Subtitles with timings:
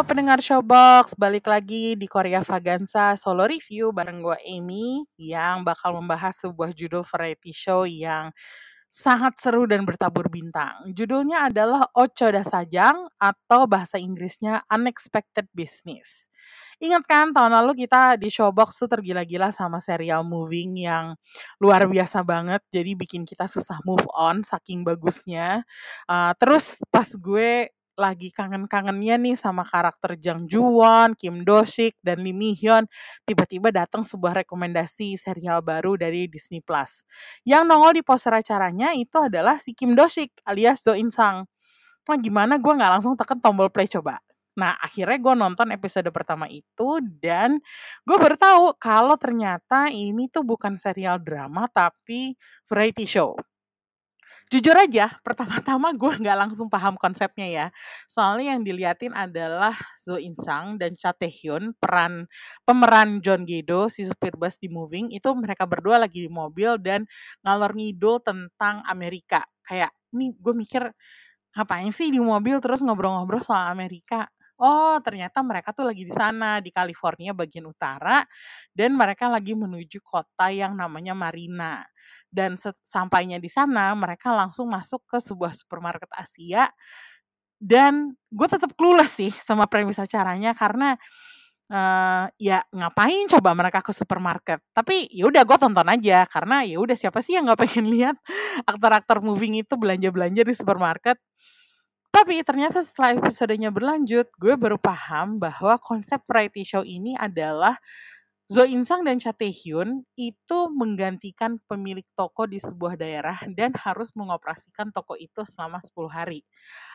[0.00, 6.40] Pendengar Showbox, balik lagi di Korea Vaganza Solo Review bareng gue Amy yang bakal membahas
[6.40, 8.32] sebuah judul variety show yang
[8.88, 10.88] sangat seru dan bertabur bintang.
[10.96, 16.32] Judulnya adalah Ochoda Sajang atau bahasa Inggrisnya Unexpected Business.
[16.80, 21.12] Ingat kan tahun lalu kita di Showbox tuh tergila-gila sama serial Moving yang
[21.60, 22.64] luar biasa banget.
[22.72, 25.60] Jadi bikin kita susah move on saking bagusnya.
[26.08, 27.68] Uh, terus pas gue
[28.00, 32.88] lagi kangen-kangennya nih sama karakter Jang Juwon, Kim Do Sik, dan Lee Mi Hyun,
[33.28, 37.04] tiba-tiba datang sebuah rekomendasi serial baru dari Disney Plus.
[37.44, 41.44] Yang nongol di poster acaranya itu adalah si Kim Do Sik alias Do In Sang.
[42.08, 44.18] Nah gimana gue nggak langsung tekan tombol play coba?
[44.58, 47.62] Nah, akhirnya gue nonton episode pertama itu dan
[48.02, 52.34] gue baru tahu kalau ternyata ini tuh bukan serial drama tapi
[52.66, 53.38] variety show
[54.50, 57.66] jujur aja pertama-tama gue nggak langsung paham konsepnya ya.
[58.10, 62.26] Soalnya yang diliatin adalah Zo In Sang dan Cha Tae Hyun peran
[62.66, 67.06] pemeran John Gedo si supir bus di Moving itu mereka berdua lagi di mobil dan
[67.46, 69.46] ngalor ngidul tentang Amerika.
[69.62, 70.82] Kayak nih gue mikir
[71.54, 74.26] ngapain sih di mobil terus ngobrol-ngobrol soal Amerika?
[74.60, 78.20] Oh, ternyata mereka tuh lagi di sana di California bagian utara
[78.76, 81.80] dan mereka lagi menuju kota yang namanya Marina
[82.30, 86.70] dan sampainya di sana mereka langsung masuk ke sebuah supermarket Asia
[87.60, 90.96] dan gue tetap clueless sih sama premis acaranya karena
[91.70, 94.64] uh, ya ngapain coba mereka ke supermarket?
[94.74, 98.16] Tapi ya udah gue tonton aja karena ya udah siapa sih yang nggak pengen lihat
[98.66, 101.16] aktor-aktor moving itu belanja-belanja di supermarket?
[102.10, 107.78] Tapi ternyata setelah episodenya berlanjut, gue baru paham bahwa konsep variety show ini adalah
[108.50, 114.90] Zo Insang dan Cha Tae-hyun itu menggantikan pemilik toko di sebuah daerah dan harus mengoperasikan
[114.90, 116.40] toko itu selama 10 hari.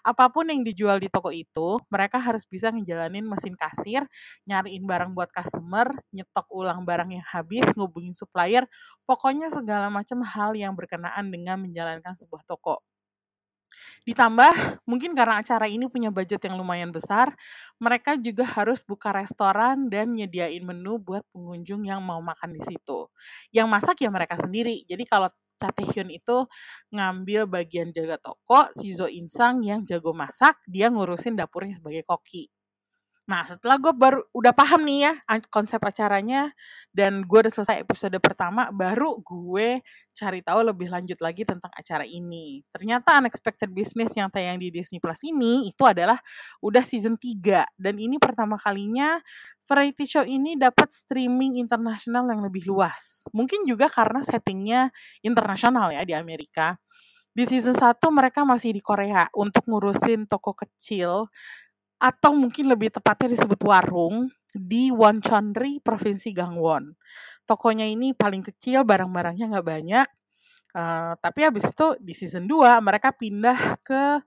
[0.04, 4.04] Apa pun yang dijual di toko itu, mereka harus bisa ngejalanin mesin kasir,
[4.50, 8.68] nyariin barang buat customer, nyetok ulang barang yang habis, ngubungin supplier,
[9.08, 12.84] pokoknya segala macam hal yang berkenaan dengan menjalankan sebuah toko.
[14.06, 17.34] Ditambah mungkin karena acara ini punya budget yang lumayan besar,
[17.82, 23.10] mereka juga harus buka restoran dan nyediain menu buat pengunjung yang mau makan di situ.
[23.52, 24.86] Yang masak ya mereka sendiri.
[24.88, 26.38] Jadi kalau Cha Tae-hyun itu
[26.92, 32.52] ngambil bagian jaga toko, si Zo Insang yang jago masak, dia ngurusin dapurnya sebagai koki.
[33.26, 35.14] Nah, setelah gue baru udah paham nih ya
[35.50, 36.54] konsep acaranya
[36.94, 39.82] dan gue udah selesai episode pertama, baru gue
[40.14, 42.62] cari tahu lebih lanjut lagi tentang acara ini.
[42.70, 46.22] Ternyata Unexpected Business yang tayang di Disney Plus ini itu adalah
[46.62, 49.18] udah season 3 dan ini pertama kalinya
[49.66, 53.26] variety show ini dapat streaming internasional yang lebih luas.
[53.34, 54.94] Mungkin juga karena settingnya
[55.26, 56.78] internasional ya di Amerika.
[57.36, 61.28] Di season 1 mereka masih di Korea untuk ngurusin toko kecil
[62.00, 66.96] atau mungkin lebih tepatnya disebut warung di Wonchonri, Provinsi Gangwon.
[67.46, 70.08] Tokonya ini paling kecil, barang-barangnya nggak banyak.
[70.76, 74.20] Uh, tapi habis itu di season 2 mereka pindah ke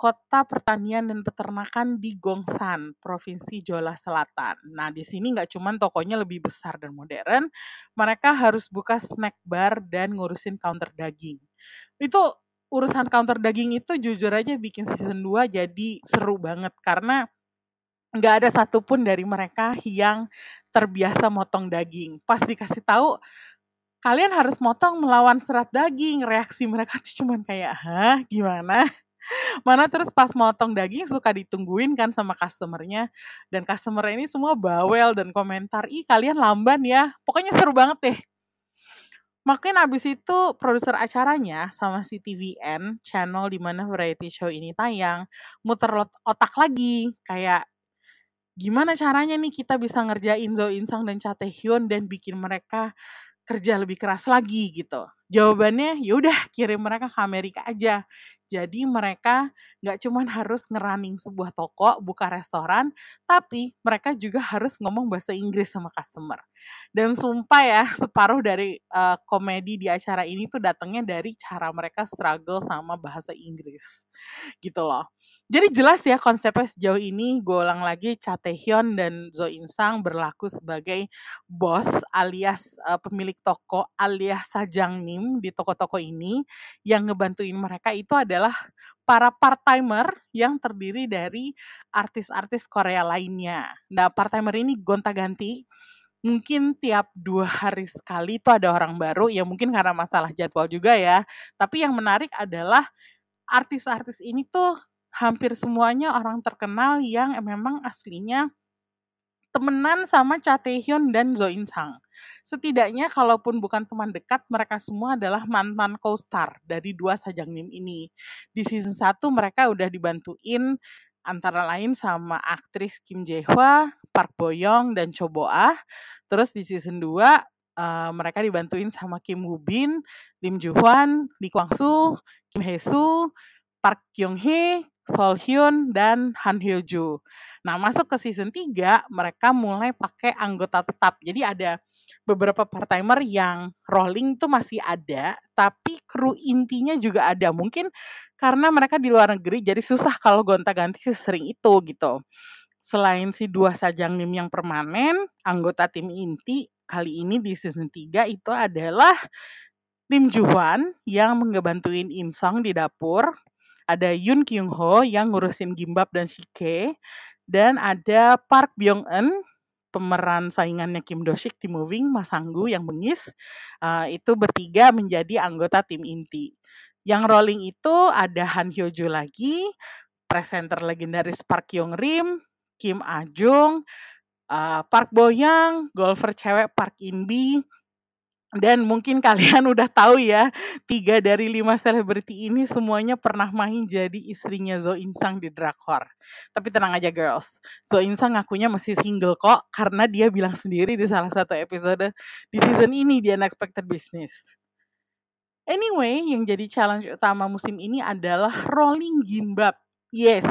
[0.00, 4.72] kota pertanian dan peternakan di Gongsan, Provinsi Jola Selatan.
[4.72, 7.52] Nah, di sini nggak cuma tokonya lebih besar dan modern,
[7.92, 11.36] mereka harus buka snack bar dan ngurusin counter daging.
[12.00, 12.32] Itu
[12.70, 17.26] urusan counter daging itu jujur aja bikin season 2 jadi seru banget karena
[18.14, 20.26] nggak ada satupun dari mereka yang
[20.74, 22.18] terbiasa motong daging.
[22.26, 23.18] Pas dikasih tahu
[24.02, 28.86] kalian harus motong melawan serat daging, reaksi mereka tuh cuman kayak, hah gimana?
[29.66, 33.12] Mana terus pas motong daging suka ditungguin kan sama customernya
[33.52, 37.12] dan customer ini semua bawel dan komentar, ih kalian lamban ya.
[37.26, 38.18] Pokoknya seru banget deh
[39.48, 42.20] Makin abis itu produser acaranya sama si
[43.00, 45.24] channel di mana variety show ini tayang,
[45.64, 45.88] muter
[46.28, 47.64] otak lagi kayak
[48.58, 52.92] gimana caranya nih kita bisa ngerjain Zo Insang dan Cha Taehyun dan bikin mereka
[53.48, 55.06] kerja lebih keras lagi gitu?
[55.30, 58.02] Jawabannya ya udah kirim mereka ke Amerika aja.
[58.50, 62.90] Jadi mereka nggak cuman harus ngerunning sebuah toko, buka restoran,
[63.22, 66.42] tapi mereka juga harus ngomong bahasa Inggris sama customer.
[66.90, 72.02] Dan sumpah ya, separuh dari uh, komedi di acara ini tuh datangnya dari cara mereka
[72.02, 74.02] struggle sama bahasa Inggris.
[74.58, 75.06] Gitu loh.
[75.50, 79.98] Jadi jelas ya konsepnya sejauh ini gue ulang lagi Cha Taehyun dan Zo In Sang
[79.98, 81.10] berlaku sebagai
[81.50, 86.40] bos alias uh, pemilik toko alias Sajang Nim di toko-toko ini
[86.80, 88.56] yang ngebantuin mereka itu adalah
[89.04, 91.52] para part-timer yang terdiri dari
[91.92, 93.68] artis-artis Korea lainnya.
[93.92, 95.68] Nah part-timer ini gonta-ganti
[96.24, 100.92] mungkin tiap dua hari sekali itu ada orang baru ya mungkin karena masalah jadwal juga
[100.92, 101.24] ya
[101.56, 102.84] tapi yang menarik adalah
[103.48, 104.76] artis-artis ini tuh
[105.16, 108.52] hampir semuanya orang terkenal yang memang aslinya
[109.50, 111.98] temenan sama Cha Taehyun dan Zo In Sang.
[112.42, 118.08] Setidaknya kalaupun bukan teman dekat, mereka semua adalah mantan co-star dari dua Sajang Nim ini.
[118.50, 120.76] Di season 1 mereka udah dibantuin
[121.24, 125.76] antara lain sama aktris Kim Jae Hwa, Park Bo Young, dan Cho Bo Ah.
[126.30, 127.36] Terus di season 2 uh,
[127.80, 130.00] eh, mereka dibantuin sama Kim Woo Bin,
[130.40, 132.16] Lim Joo Hwan, Lee Kwang Soo,
[132.52, 133.32] Kim Hae Soo,
[133.80, 137.24] Park Kyung Hee, Sol Hyun, dan Han Hyo Joo.
[137.64, 141.20] Nah, masuk ke season 3, mereka mulai pakai anggota tetap.
[141.20, 141.80] Jadi ada
[142.24, 147.50] beberapa part-timer yang rolling tuh masih ada, tapi kru intinya juga ada.
[147.50, 147.88] Mungkin
[148.38, 152.22] karena mereka di luar negeri, jadi susah kalau gonta-ganti sesering itu gitu.
[152.80, 158.26] Selain si dua sajang nim yang permanen, anggota tim inti kali ini di season 3
[158.26, 159.14] itu adalah
[160.10, 163.30] Lim Juhwan yang ngebantuin Insong di dapur,
[163.86, 166.98] ada Yoon Kyung Ho yang ngurusin Gimbap dan Shike
[167.46, 169.42] dan ada Park Byung Eun
[169.90, 173.28] pemeran saingannya Kim Do Sik di Moving Mas Anggu yang bengis
[173.82, 176.54] uh, itu bertiga menjadi anggota tim inti.
[177.02, 179.66] Yang rolling itu ada Han Hyo Joo lagi,
[180.30, 182.38] presenter legendaris Park Kyung Rim,
[182.78, 183.82] Kim Ah Jung,
[184.48, 187.58] uh, Park Bo Young, golfer cewek Park In Bi,
[188.50, 190.50] dan mungkin kalian udah tahu ya,
[190.90, 196.02] tiga dari lima selebriti ini semuanya pernah main jadi istrinya Zo Insang di Drakor.
[196.50, 201.06] Tapi tenang aja girls, Zo Insang ngakunya masih single kok karena dia bilang sendiri di
[201.06, 202.10] salah satu episode
[202.50, 204.58] di season ini di Unexpected Business.
[205.70, 209.78] Anyway, yang jadi challenge utama musim ini adalah rolling gimbap.
[210.10, 210.42] Yes,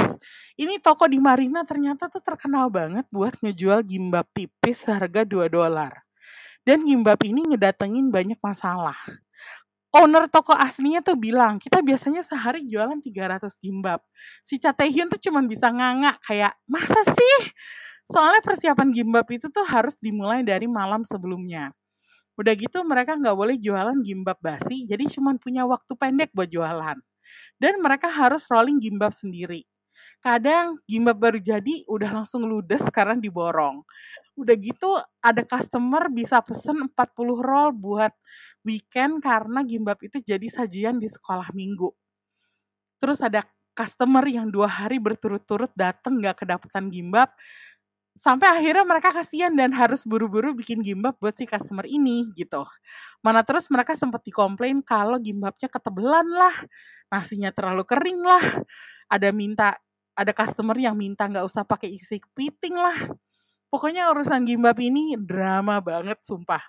[0.56, 6.07] ini toko di Marina ternyata tuh terkenal banget buat ngejual gimbap tipis harga 2 dolar
[6.69, 8.94] dan Gimbap ini ngedatengin banyak masalah.
[9.89, 14.06] Owner toko aslinya tuh bilang, kita biasanya sehari jualan 300 gimbap.
[14.45, 17.50] Si Cha Taehyun tuh cuma bisa nganga kayak, masa sih?
[18.06, 21.74] Soalnya persiapan gimbap itu tuh harus dimulai dari malam sebelumnya.
[22.38, 27.01] Udah gitu mereka nggak boleh jualan gimbap basi, jadi cuma punya waktu pendek buat jualan.
[27.57, 29.66] Dan mereka harus rolling gimbap sendiri.
[30.21, 33.81] Kadang gimbap baru jadi udah langsung ludes karena diborong.
[34.39, 38.13] Udah gitu ada customer bisa pesen 40 roll buat
[38.63, 41.91] weekend karena gimbap itu jadi sajian di sekolah minggu.
[43.00, 47.31] Terus ada customer yang dua hari berturut-turut dateng gak kedapatan gimbap,
[48.16, 52.68] sampai akhirnya mereka kasihan dan harus buru-buru bikin gimbap buat si customer ini gitu.
[53.23, 56.56] Mana terus mereka sempat dikomplain kalau gimbapnya ketebelan lah,
[57.11, 58.44] nasinya terlalu kering lah,
[59.11, 59.80] ada minta
[60.19, 62.97] ada customer yang minta nggak usah pakai isi kepiting lah.
[63.69, 66.61] Pokoknya urusan gimbap ini drama banget sumpah.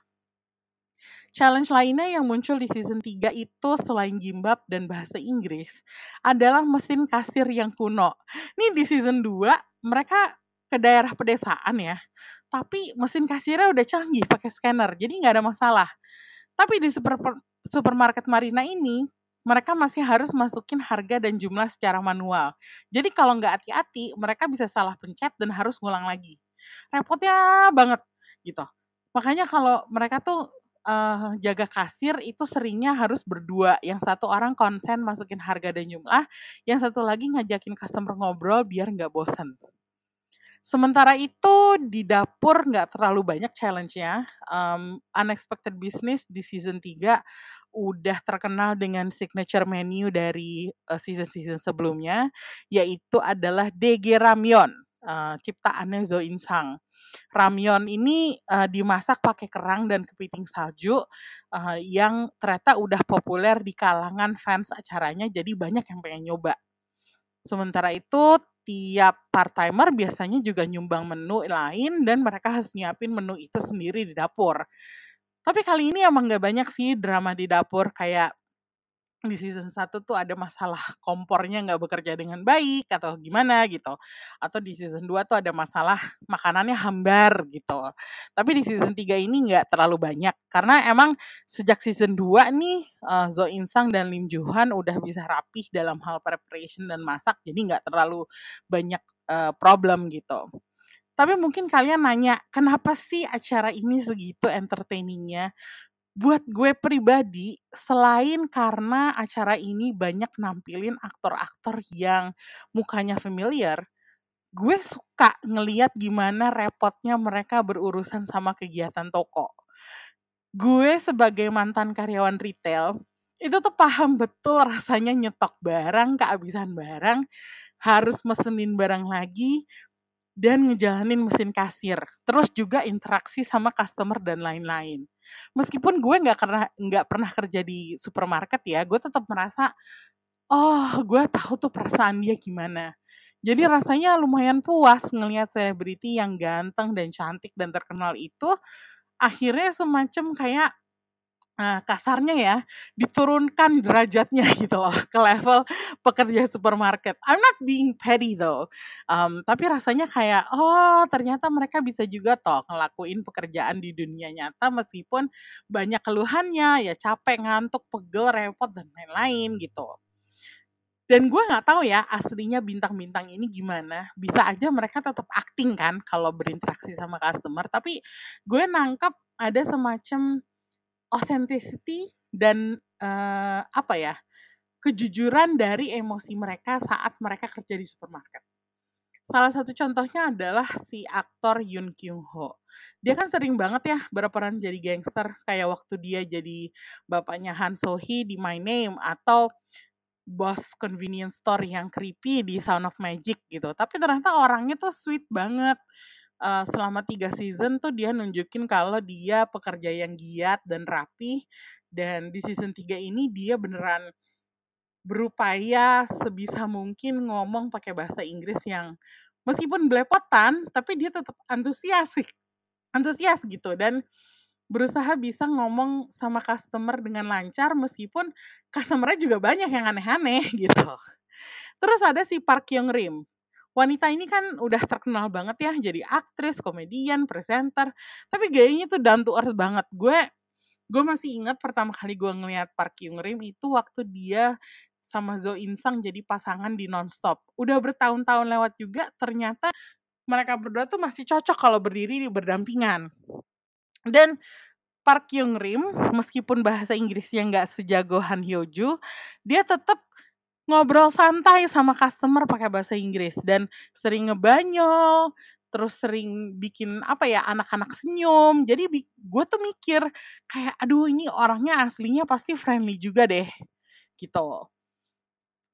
[1.30, 5.86] Challenge lainnya yang muncul di season 3 itu selain gimbap dan bahasa Inggris
[6.26, 8.18] adalah mesin kasir yang kuno.
[8.58, 9.46] Nih di season 2
[9.86, 10.34] mereka
[10.66, 11.96] ke daerah pedesaan ya.
[12.50, 15.88] Tapi mesin kasirnya udah canggih pakai scanner, jadi nggak ada masalah.
[16.58, 17.14] Tapi di super,
[17.62, 19.06] supermarket Marina ini
[19.46, 22.52] mereka masih harus masukin harga dan jumlah secara manual.
[22.90, 26.42] Jadi kalau nggak hati-hati, mereka bisa salah pencet dan harus ngulang lagi.
[26.92, 28.00] Repotnya banget
[28.44, 28.64] gitu.
[29.16, 30.48] Makanya kalau mereka tuh
[30.86, 33.76] uh, jaga kasir itu seringnya harus berdua.
[33.84, 36.24] Yang satu orang konsen masukin harga dan jumlah,
[36.64, 39.58] yang satu lagi ngajakin customer ngobrol biar nggak bosen.
[40.60, 44.28] Sementara itu di dapur nggak terlalu banyak challenge-nya.
[44.44, 47.16] Um, Unexpected Business di season 3
[47.72, 52.28] udah terkenal dengan signature menu dari season-season uh, sebelumnya,
[52.68, 56.78] yaitu adalah DG Ramyeon, uh, ciptaannya Zo In Sang.
[57.34, 61.02] Ramyeon ini uh, dimasak pakai kerang dan kepiting salju
[61.50, 66.54] uh, yang ternyata udah populer di kalangan fans acaranya, jadi banyak yang pengen nyoba.
[67.42, 73.58] Sementara itu tiap part-timer biasanya juga nyumbang menu lain dan mereka harus nyiapin menu itu
[73.58, 74.62] sendiri di dapur.
[75.40, 78.36] Tapi kali ini emang gak banyak sih drama di dapur kayak
[79.20, 83.96] di season 1 tuh ada masalah kompornya nggak bekerja dengan baik atau gimana gitu.
[84.40, 87.80] Atau di season 2 tuh ada masalah makanannya hambar gitu.
[88.32, 91.12] Tapi di season 3 ini nggak terlalu banyak karena emang
[91.44, 95.68] sejak season 2 nih uh, Zo In Sang dan Lim Joo Han udah bisa rapih
[95.68, 98.24] dalam hal preparation dan masak jadi nggak terlalu
[98.66, 100.48] banyak uh, problem gitu.
[101.20, 105.52] Tapi mungkin kalian nanya, kenapa sih acara ini segitu entertainingnya?
[106.14, 112.34] Buat gue pribadi, selain karena acara ini banyak nampilin aktor-aktor yang
[112.76, 113.86] mukanya familiar,
[114.54, 119.52] gue suka ngeliat gimana repotnya mereka berurusan sama kegiatan toko.
[120.50, 122.98] Gue sebagai mantan karyawan retail,
[123.38, 127.22] itu tuh paham betul rasanya nyetok barang, kehabisan barang,
[127.82, 129.66] harus mesenin barang lagi,
[130.40, 132.00] dan ngejalanin mesin kasir.
[132.24, 135.04] Terus juga interaksi sama customer dan lain-lain
[135.54, 139.72] meskipun gue nggak pernah nggak pernah kerja di supermarket ya gue tetap merasa
[140.50, 142.94] oh gue tahu tuh perasaan dia gimana
[143.40, 148.50] jadi rasanya lumayan puas ngelihat selebriti yang ganteng dan cantik dan terkenal itu
[149.20, 150.70] akhirnya semacam kayak
[151.60, 152.56] Nah, kasarnya ya,
[152.96, 155.60] diturunkan derajatnya gitu loh ke level
[156.00, 157.20] pekerja supermarket.
[157.28, 158.72] I'm not being petty though.
[159.04, 164.72] Um, tapi rasanya kayak, oh ternyata mereka bisa juga toh ngelakuin pekerjaan di dunia nyata
[164.72, 165.28] meskipun
[165.68, 170.00] banyak keluhannya, ya capek, ngantuk, pegel, repot, dan lain-lain gitu.
[171.04, 174.08] Dan gue nggak tahu ya aslinya bintang-bintang ini gimana.
[174.16, 177.66] Bisa aja mereka tetap acting kan kalau berinteraksi sama customer.
[177.68, 178.00] Tapi
[178.48, 180.40] gue nangkep ada semacam
[181.10, 184.14] authenticity dan uh, apa ya
[184.80, 188.40] kejujuran dari emosi mereka saat mereka kerja di supermarket.
[189.20, 192.56] Salah satu contohnya adalah si aktor Yoon Kyung Ho.
[193.04, 196.72] Dia kan sering banget ya berperan jadi gangster kayak waktu dia jadi
[197.04, 199.52] bapaknya Han So Hee di My Name atau
[200.24, 203.76] bos convenience store yang creepy di Sound of Magic gitu.
[203.76, 205.76] Tapi ternyata orangnya tuh sweet banget
[206.40, 211.44] uh, selama tiga season tuh dia nunjukin kalau dia pekerja yang giat dan rapi
[211.92, 214.10] dan di season 3 ini dia beneran
[215.04, 218.96] berupaya sebisa mungkin ngomong pakai bahasa Inggris yang
[219.44, 222.12] meskipun belepotan tapi dia tetap antusias
[222.96, 224.04] antusias gitu dan
[224.70, 228.30] berusaha bisa ngomong sama customer dengan lancar meskipun
[228.70, 230.86] customernya juga banyak yang aneh-aneh gitu.
[231.82, 233.26] Terus ada si Park Young Rim
[233.76, 237.94] wanita ini kan udah terkenal banget ya jadi aktris, komedian, presenter,
[238.28, 239.86] tapi gayanya tuh down to earth banget.
[239.94, 240.18] Gue
[240.90, 244.58] gue masih ingat pertama kali gue ngeliat Park Kyung Rim itu waktu dia
[245.00, 247.40] sama Zo In Sang jadi pasangan di Nonstop.
[247.56, 249.72] Udah bertahun-tahun lewat juga, ternyata
[250.28, 253.10] mereka berdua tuh masih cocok kalau berdiri di berdampingan.
[254.04, 254.38] Dan
[255.00, 259.00] Park Kyung Rim, meskipun bahasa Inggrisnya nggak sejago Han Hyo Joo,
[259.42, 260.04] dia tetap
[260.70, 263.34] ngobrol santai sama customer pakai bahasa Inggris.
[263.42, 265.34] Dan sering ngebanyol
[265.70, 268.66] terus sering bikin apa ya anak-anak senyum.
[268.66, 270.02] Jadi gue tuh mikir
[270.50, 273.46] kayak aduh ini orangnya aslinya pasti friendly juga deh
[274.18, 274.66] gitu.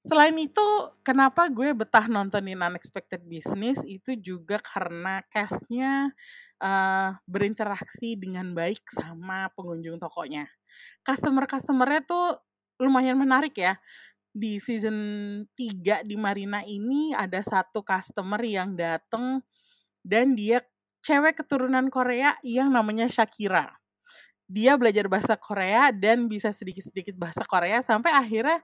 [0.06, 0.62] Selain itu
[1.02, 3.82] kenapa gue betah nontonin Unexpected Business?
[3.82, 6.14] Itu juga karena castnya
[6.62, 10.46] uh, berinteraksi dengan baik sama pengunjung tokonya.
[11.02, 12.38] Customer-customernya tuh
[12.78, 13.74] lumayan menarik ya
[14.36, 14.98] di season
[15.56, 19.40] 3 di Marina ini ada satu customer yang dateng
[20.04, 20.60] dan dia
[21.00, 23.72] cewek keturunan Korea yang namanya Shakira.
[24.44, 28.60] Dia belajar bahasa Korea dan bisa sedikit-sedikit bahasa Korea sampai akhirnya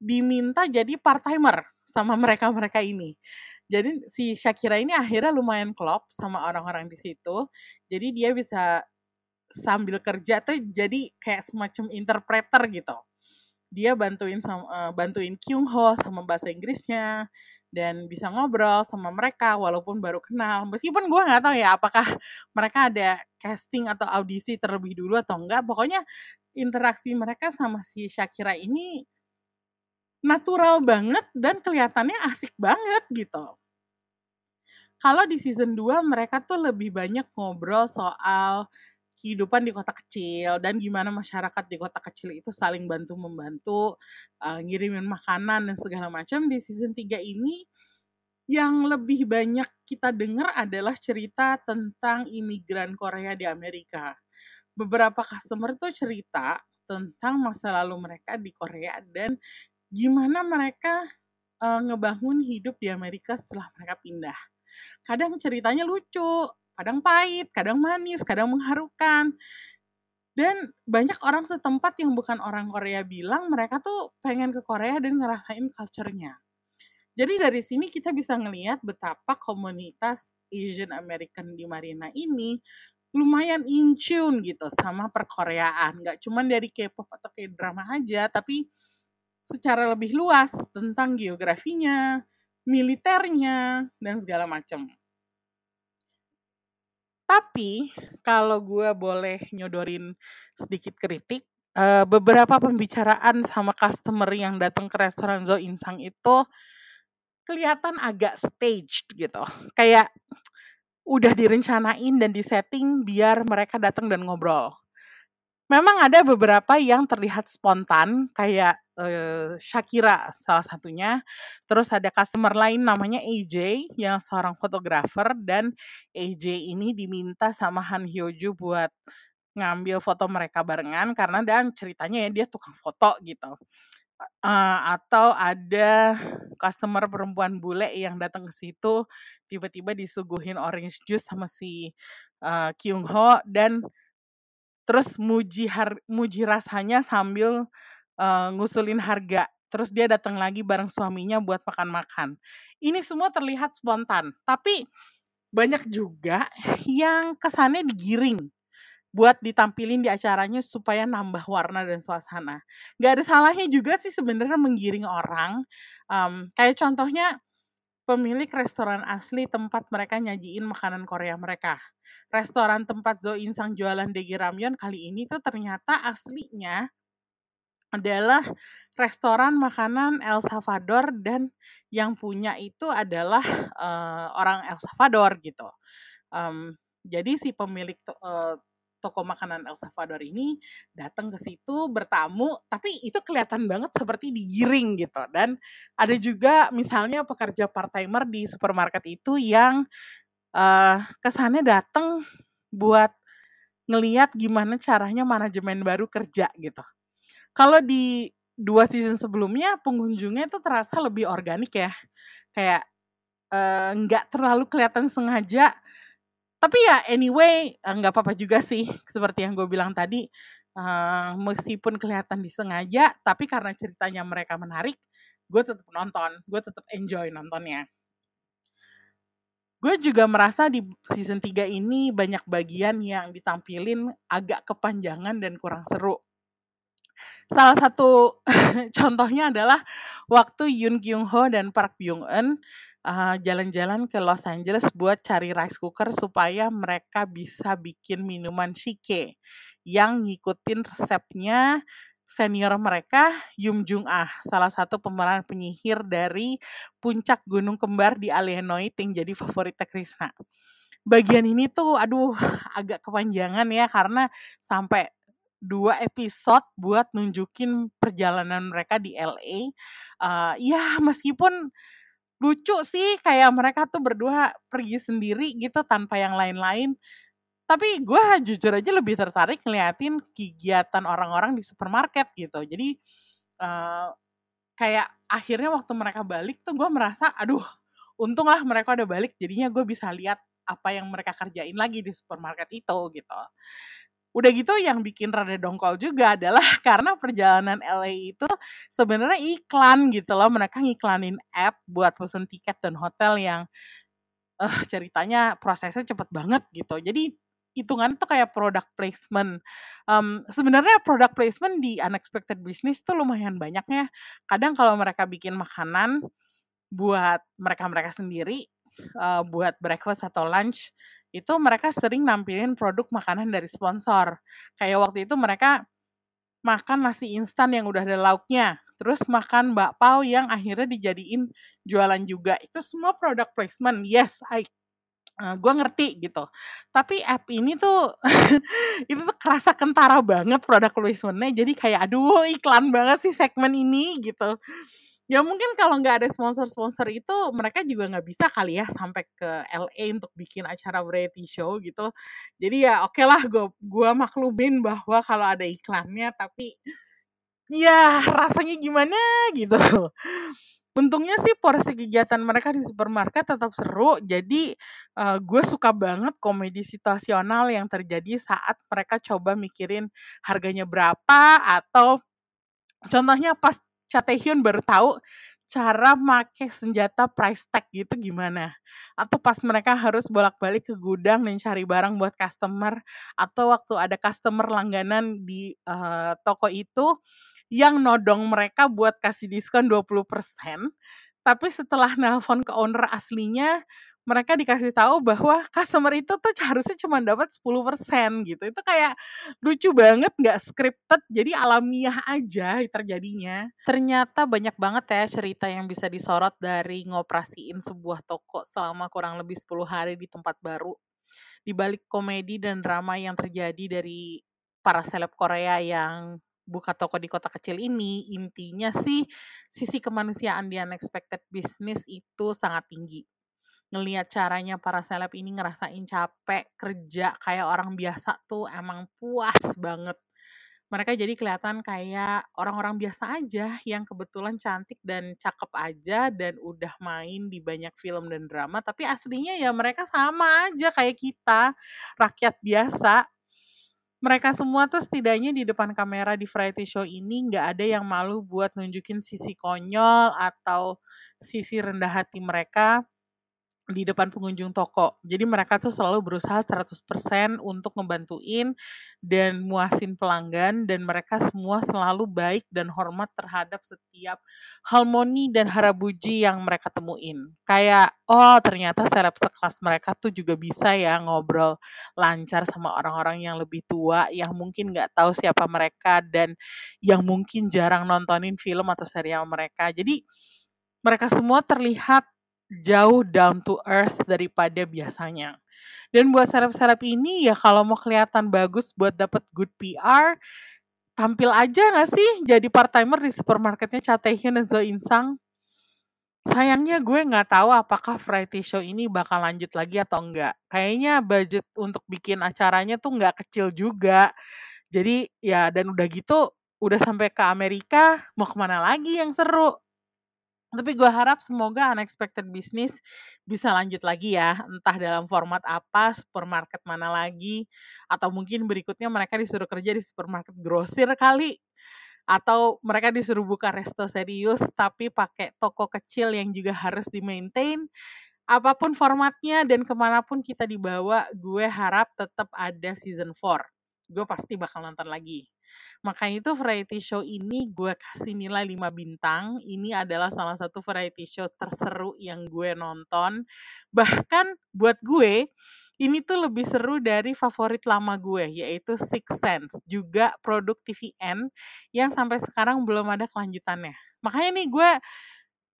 [0.00, 3.12] diminta jadi part-timer sama mereka-mereka ini.
[3.68, 7.46] Jadi si Shakira ini akhirnya lumayan klop sama orang-orang di situ.
[7.92, 8.82] Jadi dia bisa
[9.52, 12.96] sambil kerja tuh jadi kayak semacam interpreter gitu
[13.70, 17.30] dia bantuin sama uh, bantuin Kyung Ho sama bahasa Inggrisnya
[17.70, 20.66] dan bisa ngobrol sama mereka walaupun baru kenal.
[20.66, 22.06] Meskipun gue nggak tahu ya apakah
[22.50, 26.02] mereka ada casting atau audisi terlebih dulu atau enggak pokoknya
[26.58, 29.06] interaksi mereka sama si Shakira ini
[30.20, 33.56] natural banget dan kelihatannya asik banget gitu.
[35.00, 38.68] Kalau di season 2 mereka tuh lebih banyak ngobrol soal
[39.20, 44.00] kehidupan di kota kecil dan gimana masyarakat di kota kecil itu saling bantu membantu
[44.40, 47.68] uh, ngirimin makanan dan segala macam di season 3 ini
[48.48, 54.16] yang lebih banyak kita dengar adalah cerita tentang imigran Korea di Amerika.
[54.74, 59.38] Beberapa customer tuh cerita tentang masa lalu mereka di Korea dan
[59.86, 61.06] gimana mereka
[61.62, 64.38] uh, ngebangun hidup di Amerika setelah mereka pindah.
[65.06, 66.50] Kadang ceritanya lucu,
[66.80, 69.36] kadang pahit, kadang manis, kadang mengharukan.
[70.32, 75.20] Dan banyak orang setempat yang bukan orang Korea bilang mereka tuh pengen ke Korea dan
[75.20, 76.40] ngerasain culture-nya.
[77.12, 82.56] Jadi dari sini kita bisa ngelihat betapa komunitas Asian American di Marina ini
[83.12, 86.00] lumayan in tune gitu sama perkoreaan.
[86.00, 88.64] Gak cuman dari K-pop atau K-drama aja, tapi
[89.42, 92.22] secara lebih luas tentang geografinya,
[92.64, 94.86] militernya, dan segala macam.
[97.30, 97.94] Tapi
[98.26, 100.18] kalau gue boleh nyodorin
[100.50, 101.46] sedikit kritik,
[101.78, 106.42] uh, beberapa pembicaraan sama customer yang datang ke restoran Zo Insang itu
[107.46, 109.46] kelihatan agak staged gitu.
[109.78, 110.10] Kayak
[111.06, 114.74] udah direncanain dan disetting biar mereka datang dan ngobrol.
[115.70, 121.24] Memang ada beberapa yang terlihat spontan, kayak uh, Shakira salah satunya.
[121.64, 125.72] Terus ada customer lain namanya AJ yang seorang fotografer dan
[126.12, 128.92] AJ ini diminta sama Han Hyoju buat
[129.56, 133.56] ngambil foto mereka barengan karena dan ceritanya ya dia tukang foto gitu.
[134.44, 136.20] Uh, atau ada
[136.60, 139.08] customer perempuan bule yang datang ke situ
[139.48, 141.96] tiba-tiba disuguhin orange juice sama si
[142.44, 143.80] uh, Kyung Ho dan
[144.84, 147.64] terus muji har muji rasanya sambil
[148.20, 149.48] uh, ngusulin harga.
[149.72, 152.36] Terus dia datang lagi bareng suaminya buat makan-makan.
[152.82, 154.84] Ini semua terlihat spontan, tapi
[155.50, 156.44] banyak juga
[156.84, 158.38] yang kesannya digiring
[159.10, 162.62] buat ditampilin di acaranya supaya nambah warna dan suasana.
[163.02, 165.66] Gak ada salahnya juga sih sebenarnya menggiring orang.
[166.06, 167.38] Um, kayak contohnya
[168.06, 171.78] pemilik restoran asli tempat mereka nyajiin makanan Korea mereka
[172.30, 176.90] restoran tempat Zo Insang jualan Degi Ramyeon kali ini tuh ternyata aslinya
[177.90, 178.42] adalah
[178.98, 181.50] restoran makanan El Salvador dan
[181.90, 183.42] yang punya itu adalah
[183.74, 185.66] uh, orang El Salvador gitu.
[186.30, 188.54] Um, jadi si pemilik to, uh,
[189.00, 190.60] toko makanan El Salvador ini
[190.92, 195.22] datang ke situ bertamu, tapi itu kelihatan banget seperti digiring gitu.
[195.32, 195.56] Dan
[195.96, 199.82] ada juga misalnya pekerja part timer di supermarket itu yang
[200.54, 202.22] uh, kesannya datang
[202.70, 203.10] buat
[203.90, 206.84] ngeliat gimana caranya manajemen baru kerja gitu.
[207.56, 211.92] Kalau di dua season sebelumnya pengunjungnya itu terasa lebih organik ya,
[212.54, 212.82] kayak
[213.96, 215.74] nggak uh, terlalu kelihatan sengaja.
[216.60, 220.28] Tapi ya anyway nggak apa-apa juga sih seperti yang gue bilang tadi.
[220.70, 224.94] Uh, meskipun kelihatan disengaja, tapi karena ceritanya mereka menarik,
[225.50, 227.90] gue tetap nonton, gue tetap enjoy nontonnya
[229.80, 235.88] gue juga merasa di season 3 ini banyak bagian yang ditampilin agak kepanjangan dan kurang
[235.88, 236.20] seru.
[237.50, 238.40] Salah satu
[238.98, 239.82] contohnya adalah
[240.30, 242.62] waktu Yoon Kyung Ho dan Park Byung Eun
[243.04, 249.40] uh, jalan-jalan ke Los Angeles buat cari rice cooker supaya mereka bisa bikin minuman shike
[249.84, 251.80] yang ngikutin resepnya
[252.30, 256.62] senior mereka Yum Jung Ah, salah satu pemeran penyihir dari
[257.02, 260.30] puncak gunung kembar di Alienoid yang jadi favoritnya Krishna.
[261.02, 262.36] Bagian ini tuh aduh
[262.78, 264.30] agak kepanjangan ya karena
[264.62, 265.10] sampai
[265.60, 269.70] dua episode buat nunjukin perjalanan mereka di LA.
[270.16, 271.68] Uh, ya meskipun
[272.40, 276.96] lucu sih kayak mereka tuh berdua pergi sendiri gitu tanpa yang lain-lain.
[277.68, 282.64] Tapi gue jujur aja lebih tertarik ngeliatin kegiatan orang-orang di supermarket gitu.
[282.66, 282.98] Jadi
[283.62, 284.10] uh,
[284.74, 287.62] kayak akhirnya waktu mereka balik tuh gue merasa aduh
[288.16, 292.12] untung lah mereka udah balik jadinya gue bisa lihat apa yang mereka kerjain lagi di
[292.16, 293.40] supermarket itu gitu
[294.30, 298.46] udah gitu yang bikin rada dongkol juga adalah karena perjalanan LA itu
[298.86, 303.60] sebenarnya iklan gitu loh mereka ngiklanin app buat pesen tiket dan hotel yang
[304.62, 307.34] uh, ceritanya prosesnya cepet banget gitu jadi
[307.74, 309.62] hitungan tuh kayak product placement.
[310.10, 314.10] Um, sebenarnya product placement di unexpected business tuh lumayan banyaknya.
[314.46, 316.24] Kadang kalau mereka bikin makanan
[316.90, 318.66] buat mereka-mereka sendiri,
[319.14, 320.90] uh, buat breakfast atau lunch,
[321.30, 324.38] itu mereka sering nampilin produk makanan dari sponsor.
[324.78, 325.86] Kayak waktu itu mereka
[326.60, 331.48] makan nasi instan yang udah ada lauknya, terus makan bakpao yang akhirnya dijadiin
[331.88, 332.60] jualan juga.
[332.60, 334.04] Itu semua product placement.
[334.04, 334.66] Yes, I
[335.40, 336.44] Uh, gue ngerti gitu.
[336.92, 338.12] Tapi app ini tuh
[339.10, 341.64] itu tuh kerasa kentara banget produk placementnya.
[341.64, 344.60] Jadi kayak aduh iklan banget sih segmen ini gitu.
[345.30, 349.62] Ya mungkin kalau nggak ada sponsor-sponsor itu mereka juga nggak bisa kali ya sampai ke
[349.70, 352.10] LA untuk bikin acara variety show gitu.
[352.58, 356.74] Jadi ya oke okay lah gue gua maklumin bahwa kalau ada iklannya tapi
[357.70, 359.18] ya rasanya gimana
[359.54, 359.78] gitu.
[360.98, 364.74] Untungnya sih porsi kegiatan mereka di supermarket tetap seru, jadi
[365.14, 370.10] uh, gue suka banget komedi situasional yang terjadi saat mereka coba mikirin
[370.42, 372.18] harganya berapa atau
[373.06, 373.78] contohnya pas
[374.10, 375.22] Cha Taehyun baru tahu
[375.70, 378.74] cara make senjata price tag gitu gimana.
[379.14, 382.98] Atau pas mereka harus bolak-balik ke gudang dan cari barang buat customer.
[383.38, 387.22] Atau waktu ada customer langganan di uh, toko itu
[387.70, 390.90] yang nodong mereka buat kasih diskon 20%.
[391.46, 393.80] Tapi setelah nelpon ke owner aslinya,
[394.30, 398.62] mereka dikasih tahu bahwa customer itu tuh harusnya cuma dapat 10% gitu.
[398.70, 399.18] Itu kayak
[399.58, 403.66] lucu banget, nggak scripted, jadi alamiah aja terjadinya.
[403.82, 409.58] Ternyata banyak banget ya cerita yang bisa disorot dari ngoperasiin sebuah toko selama kurang lebih
[409.58, 410.94] 10 hari di tempat baru.
[411.66, 414.38] Di balik komedi dan drama yang terjadi dari
[414.78, 416.38] para seleb Korea yang
[416.70, 419.26] buka toko di kota kecil ini, intinya sih
[419.66, 423.26] sisi kemanusiaan di unexpected business itu sangat tinggi
[423.90, 430.14] ngelihat caranya para seleb ini ngerasain capek kerja kayak orang biasa tuh emang puas banget.
[430.90, 436.90] Mereka jadi kelihatan kayak orang-orang biasa aja yang kebetulan cantik dan cakep aja dan udah
[436.98, 441.62] main di banyak film dan drama, tapi aslinya ya mereka sama aja kayak kita,
[442.18, 443.22] rakyat biasa.
[444.20, 448.42] Mereka semua tuh setidaknya di depan kamera di variety show ini nggak ada yang malu
[448.42, 450.98] buat nunjukin sisi konyol atau
[451.38, 453.06] sisi rendah hati mereka
[453.92, 455.18] di depan pengunjung toko.
[455.26, 458.72] Jadi mereka tuh selalu berusaha 100% untuk ngebantuin
[459.20, 464.40] dan muasin pelanggan dan mereka semua selalu baik dan hormat terhadap setiap
[464.86, 467.52] harmoni dan harabuji yang mereka temuin.
[467.68, 471.76] Kayak oh ternyata seleb sekelas mereka tuh juga bisa ya ngobrol
[472.16, 476.56] lancar sama orang-orang yang lebih tua yang mungkin nggak tahu siapa mereka dan
[477.04, 479.92] yang mungkin jarang nontonin film atau serial mereka.
[479.92, 480.24] Jadi
[481.00, 482.24] mereka semua terlihat
[482.70, 485.58] jauh down to earth daripada biasanya.
[486.14, 490.38] Dan buat serap-serap ini ya kalau mau kelihatan bagus buat dapat good PR,
[491.14, 495.38] tampil aja gak sih jadi part-timer di supermarketnya Cha Taehyun dan Zo Insang?
[496.40, 500.56] Sayangnya gue nggak tahu apakah variety show ini bakal lanjut lagi atau enggak.
[500.72, 504.32] Kayaknya budget untuk bikin acaranya tuh nggak kecil juga.
[504.88, 506.48] Jadi ya dan udah gitu
[506.80, 509.76] udah sampai ke Amerika mau ke mana lagi yang seru
[510.74, 512.98] tapi gue harap semoga unexpected business
[513.46, 517.66] bisa lanjut lagi ya, entah dalam format apa, supermarket mana lagi,
[518.10, 521.58] atau mungkin berikutnya mereka disuruh kerja di supermarket grosir kali,
[522.28, 527.82] atau mereka disuruh buka resto serius tapi pakai toko kecil yang juga harus di-maintain.
[528.50, 533.62] Apa pun formatnya dan ke mana pun kita dibawa, gue harap tetap ada season 4.
[534.10, 535.46] Gue pasti bakal nonton lagi.
[536.00, 539.60] Makanya itu variety show ini gue kasih nilai 5 bintang.
[539.60, 543.44] Ini adalah salah satu variety show terseru yang gue nonton.
[543.92, 545.48] Bahkan buat gue,
[546.00, 549.76] ini tuh lebih seru dari favorit lama gue, yaitu Six Sense.
[549.84, 551.52] Juga produk TVN
[551.92, 553.92] yang sampai sekarang belum ada kelanjutannya.
[554.24, 554.90] Makanya nih gue,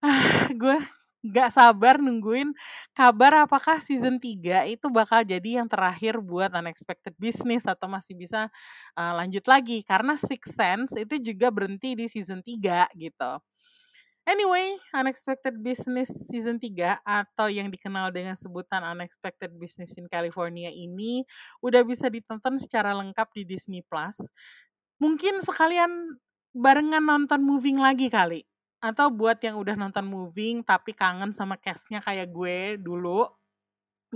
[0.04, 0.76] ah, gue
[1.20, 2.48] gak sabar nungguin
[2.96, 8.48] kabar apakah season 3 itu bakal jadi yang terakhir buat Unexpected Business atau masih bisa
[8.96, 13.32] uh, lanjut lagi karena Six Sense itu juga berhenti di season 3 gitu.
[14.28, 21.24] Anyway, Unexpected Business Season 3 atau yang dikenal dengan sebutan Unexpected Business in California ini
[21.64, 24.20] udah bisa ditonton secara lengkap di Disney Plus.
[25.00, 26.20] Mungkin sekalian
[26.52, 28.44] barengan nonton moving lagi kali
[28.80, 33.28] atau buat yang udah nonton moving tapi kangen sama castnya kayak gue dulu,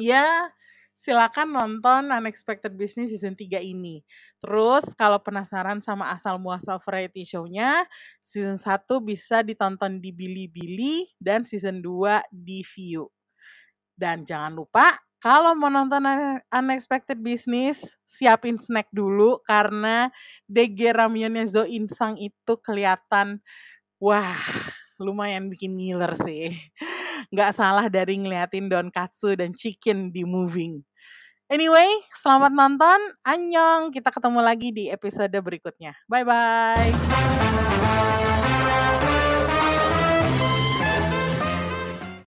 [0.00, 0.48] ya
[0.94, 4.00] silakan nonton Unexpected Business season 3 ini.
[4.38, 7.85] Terus kalau penasaran sama asal muasal variety show-nya,
[8.22, 13.11] season 1 bisa ditonton di Bilibili dan season 2 di View.
[13.94, 16.05] Dan jangan lupa kalau mau nonton
[16.53, 20.12] Unexpected Business, siapin snack dulu karena
[20.44, 23.40] DG Ramyonnya Zo Insang itu kelihatan
[24.05, 24.37] Wah,
[25.01, 26.53] lumayan bikin ngiler sih.
[27.33, 30.85] Nggak salah dari ngeliatin Don Katsu dan Chicken di Moving.
[31.49, 33.01] Anyway, selamat nonton.
[33.25, 33.88] Annyeong.
[33.88, 35.97] Kita ketemu lagi di episode berikutnya.
[36.05, 36.93] Bye-bye.